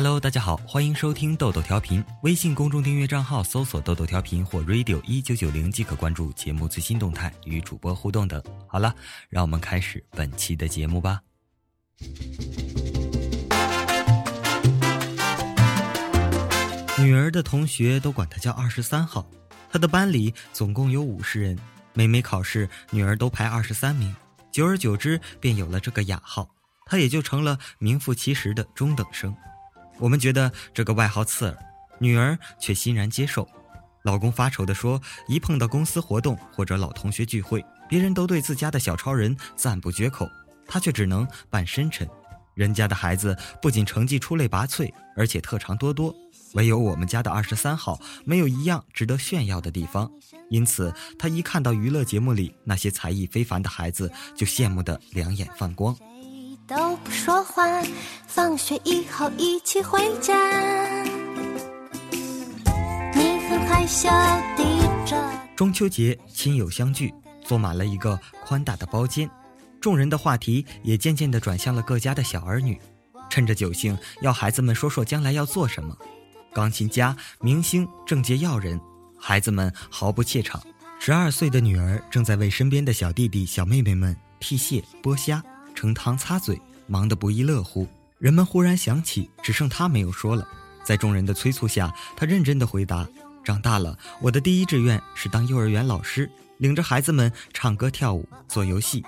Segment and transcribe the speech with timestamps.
[0.00, 2.04] Hello，大家好，欢迎收听豆豆调频。
[2.22, 8.40] 微信公众订阅账号搜索“豆豆调频”或 “radio 一九九零”即可关注节目最新动态与主播互动等。
[8.68, 8.94] 好了，
[9.28, 11.20] 让我们开始本期的节目吧。
[17.00, 19.28] 女儿的同学都管她叫二十三号，
[19.68, 21.58] 她的班里总共有五十人，
[21.92, 24.14] 每每考试，女儿都排二十三名，
[24.52, 26.48] 久而久之便有了这个雅号，
[26.86, 29.34] 她也就成了名副其实的中等生。
[29.98, 31.58] 我们觉得这个外号刺耳，
[31.98, 33.46] 女儿却欣然接受。
[34.02, 40.26] 老公发愁地说：“一碰到公司活动或者老同学聚会，别人都对自家的小超人赞不绝口，
[40.66, 42.08] 他却只能扮深沉。
[42.54, 46.14] 人家的孩子不仅成绩出类拔萃，而且特长多多，
[46.54, 50.10] 唯有我们家的二十三号没有一样值得炫耀的地方。
[50.48, 55.94] 因此，他一看到娱乐节目里那些才艺非凡的孩子，就羡慕得两眼放光。”
[56.68, 57.64] 都不说话，
[58.26, 60.36] 放学以后一起回家。
[63.14, 64.06] 你很害羞，
[64.54, 64.62] 低
[65.06, 65.16] 着。
[65.56, 69.30] 中秋节，亲友相聚，坐满了一个宽大的包间，
[69.80, 72.78] 众人的话题也渐渐的转向了各家的小儿女。
[73.30, 75.96] 趁着酒兴，要孩子们说说将来要做什么。
[76.52, 78.78] 钢琴家、明星、政界要人，
[79.18, 80.62] 孩子们毫不怯场。
[80.98, 85.42] 十二岁的女儿正在为身边的小弟弟、小妹妹们剔蟹、剥虾。
[85.78, 87.86] 盛汤擦嘴，忙得不亦乐乎。
[88.18, 90.44] 人们忽然想起，只剩他没有说了。
[90.84, 93.08] 在众人的催促下，他认真的回答
[93.44, 99.04] ：“长大了，我的第一志愿是当幼儿园老师，领着孩子们唱歌跳舞、做游戏。”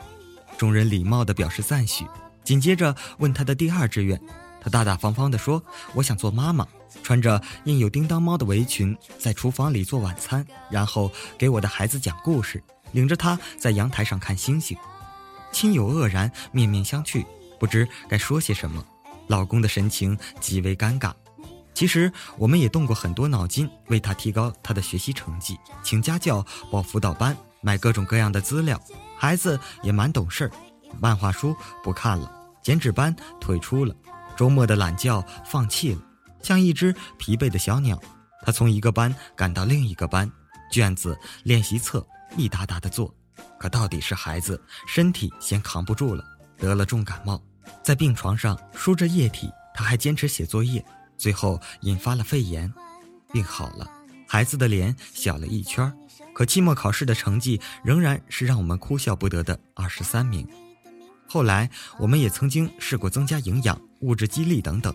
[0.56, 2.06] 众人礼貌地表示赞许。
[2.44, 4.20] 紧接着问他的第二志愿，
[4.60, 5.60] 他大大方方地说
[5.94, 6.64] ：“我想做妈妈，
[7.02, 12.62] 穿着印有叮当猫的围裙，在厨房里做晚餐，然后给我的孩子讲故事，
[12.92, 14.78] 领着他在阳台上看星星。”
[15.52, 17.24] 亲友愕然，面面相觑，
[17.58, 18.84] 不知该说些什么。
[19.28, 21.12] 老公的神情极为尴尬。
[21.72, 28.80] 其实我们也动过很多脑筋，为他提高他的学习成绩，请家教、报辅导班、买各种各样的资料。
[29.16, 30.50] 孩子也蛮懂事儿，
[31.00, 32.30] 漫画书不看了，
[32.62, 33.94] 剪纸班退出了，
[34.36, 36.02] 周末的懒觉放弃了，
[36.42, 38.00] 像一只疲惫的小鸟，
[38.44, 40.30] 他从一个班赶到另一个班，
[40.72, 42.06] 卷子、练习册
[42.36, 43.14] 一沓沓的做。
[43.60, 46.24] 可到底是孩子身体先扛不住了，
[46.56, 47.40] 得了重感冒，
[47.82, 50.82] 在病床上输着液体，他还坚持写作业，
[51.18, 52.72] 最后引发了肺炎，
[53.30, 53.86] 病好了，
[54.26, 55.92] 孩子的脸小了一圈，
[56.32, 60.48] 可期末考试的成绩仍然是让我们哭笑不得的二十三名。
[61.28, 64.94] 后来我们也曾经试过增加营养、物质激励等等，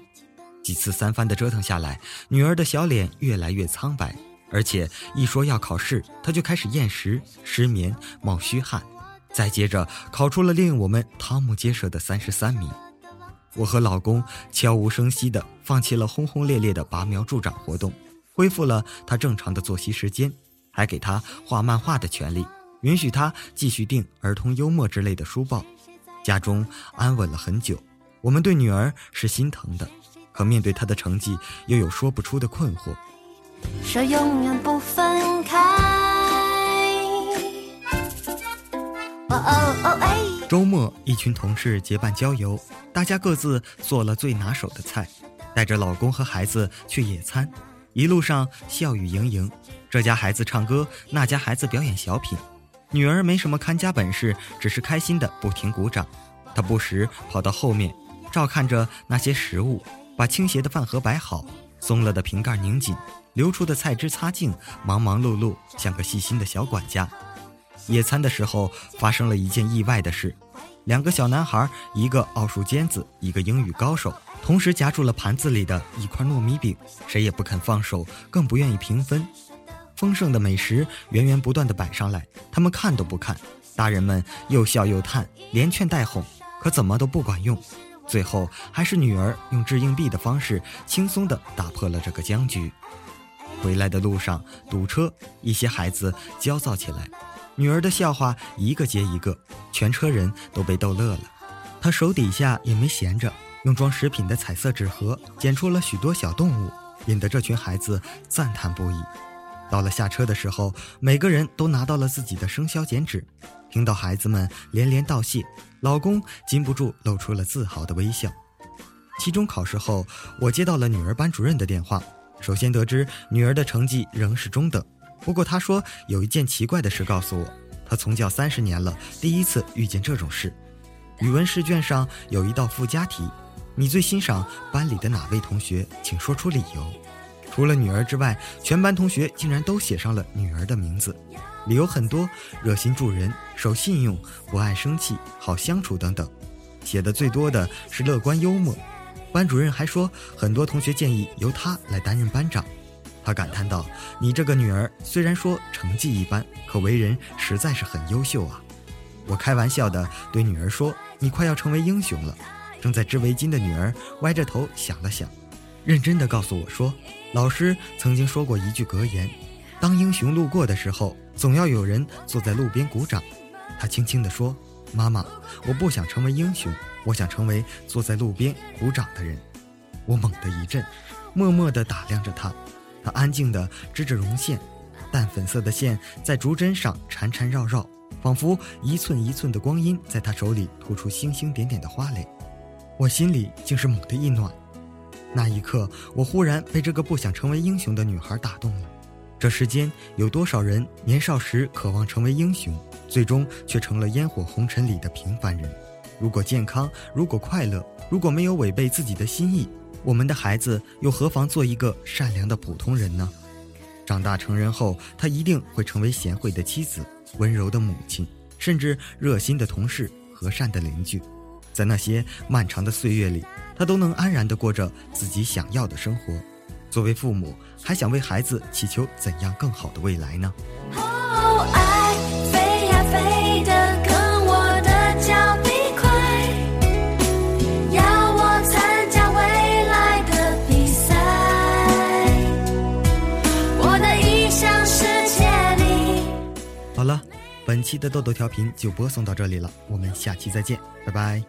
[0.64, 4.16] 几次三番的折腾下来，女儿的小脸越来越苍白。
[4.56, 8.82] 而且一说要考试，他就开始厌食、失眠、冒虚汗，
[9.34, 12.72] 再接着考出了令我们瞠目结舌的三十三名。
[13.56, 14.24] 我和老公
[14.54, 17.92] 悄无声息地放弃了轰轰烈烈的拔苗助长活动，
[18.32, 20.32] 恢复了他正常的作息时间，
[20.72, 22.48] 还给他画漫画的权利，
[22.80, 25.66] 允许他继续订儿童幽默之类的书报。
[26.24, 27.78] 家中安稳了很久，
[28.22, 29.86] 我们对女儿是心疼的，
[30.32, 32.96] 可面对她的成绩，又有说不出的困惑。
[33.84, 35.58] 说永远不分开。
[39.28, 40.18] 哦哦哦哎！
[40.48, 42.60] 周末，一群同事结伴郊游，
[42.94, 45.08] 大家各自做了最拿手的菜，
[45.56, 47.50] 带着老公和孩子去野餐，
[47.94, 49.52] 一路上笑语盈盈。
[49.90, 52.38] 这家孩子唱歌，那家孩子表演小品，
[52.92, 56.06] 女儿没什么看家本事，只是开心的不停鼓掌。
[56.54, 57.94] 她不时跑到后面，
[58.32, 59.84] 照看着那些食物，
[60.16, 61.44] 把倾斜的饭盒摆好，
[61.86, 62.96] 松了的瓶盖拧紧。
[63.34, 64.52] 流出的菜汁擦净，
[64.84, 67.08] 忙忙碌碌，像个细心的小管家。
[67.88, 70.36] 野餐的时候发生了一件意外的事：
[70.86, 76.76] 两个小男孩，一个奥数尖子，一个英语高手，同时夹住了盘子里的一块糯米饼，
[77.08, 79.28] 谁也不肯放手，更不愿意平分。
[79.98, 83.38] 丰盛的美食源源不断地摆上来，他们看都不看。
[83.76, 86.24] 大人们又笑又叹，连劝带哄，
[86.62, 87.62] 可怎么都不管用。
[88.08, 92.72] 最后，还是女儿用掷硬币的方式，轻松地打破了这个僵局。
[93.62, 95.12] 回来的路上堵车，
[95.42, 97.10] 一些孩子焦躁起来。
[97.56, 99.38] 女儿的笑话一个接一个，
[99.72, 101.22] 全车人都被逗乐了。
[101.82, 103.32] 她手底下也没闲着，
[103.64, 106.72] 用装食品的彩色纸盒剪出了许多小动物，
[107.08, 109.04] 引得这群孩子赞叹不已。
[109.70, 113.26] 到了下车的时候，每个人都拿到了自己的生肖剪纸。
[113.70, 115.44] 听到孩子们连连道谢，
[115.82, 118.32] 老公禁不住露出了自豪的微笑。
[119.20, 120.06] 期中考试后，
[120.40, 122.02] 我接到了女儿班主任的电话。
[122.42, 124.84] 首先得知女儿的成绩仍是中等，
[125.22, 127.54] 不过她说有一件奇怪的事告诉我，
[127.90, 130.54] 她从教三十年了，第一次遇见这种事。
[131.20, 133.28] 语文试卷上有一道附加题，
[133.74, 135.88] 你最欣赏班里的哪位同学？
[136.04, 137.05] 请说出理由。
[137.56, 141.16] 除了女儿之外，全班同学竟然都写上了女儿的名字，
[141.68, 142.30] 理由很多：
[142.62, 146.30] 热心助人、守信用、不爱生气、好相处等等。
[146.84, 148.76] 写的最多的是乐观幽默。
[149.32, 152.66] 班主任还说，很多同学建议由他来担任班长。
[153.24, 153.86] 他感叹道
[154.20, 158.62] ：“你这个女儿虽然说成绩一般，可为人实在是很优秀啊。”
[159.28, 162.38] 我开玩笑的对女儿说：“你快要成为英雄了。”
[162.82, 163.94] 正在织围巾的女儿
[164.24, 165.30] 歪着头想了想，
[165.86, 166.92] 认真的告诉我说
[167.34, 169.30] ：“老师曾经说过一句格言，
[169.80, 173.22] 当英雄路过的时候，总要有人坐在路边鼓掌。”
[173.80, 174.56] 她轻轻地说
[174.92, 175.24] ：“妈妈，
[175.68, 176.74] 我不想成为英雄，
[177.04, 179.38] 我想成为坐在路边鼓掌的人。”
[180.08, 180.84] 我猛地一震，
[181.34, 182.52] 默默地打量着她。
[183.04, 184.60] 她安静地织着绒线，
[185.12, 187.88] 淡粉色的线在竹针上缠缠绕绕，
[188.24, 192.28] 仿佛一寸一寸的光阴在她手里吐出星星点点的花蕾。
[192.98, 194.52] 我心里竟是猛地一暖，
[195.36, 198.90] 那一刻，我忽然被这个不想成为英雄的女孩打动了。
[199.38, 202.74] 这世间有多少人年少时渴望成为英雄，
[203.10, 205.70] 最终却成了烟火红尘里的平凡人？
[206.22, 209.68] 如果健康，如果快乐，如果没有违背自己的心意，
[210.06, 213.30] 我们的孩子又何妨做一个善良的普通人呢？
[214.06, 217.06] 长大成人后，他一定会成为贤惠的妻子、
[217.40, 218.26] 温柔的母亲，
[218.58, 221.22] 甚至热心的同事、和善的邻居。
[221.76, 223.44] 在那些漫长的岁月里，
[223.76, 226.34] 他都能安然地过着自己想要的生活。
[226.90, 230.54] 作为父母，还想为孩子祈求怎样更好的未来呢？
[247.76, 251.44] 本期的豆豆调频就播送到这里了，我们下期再见，拜拜。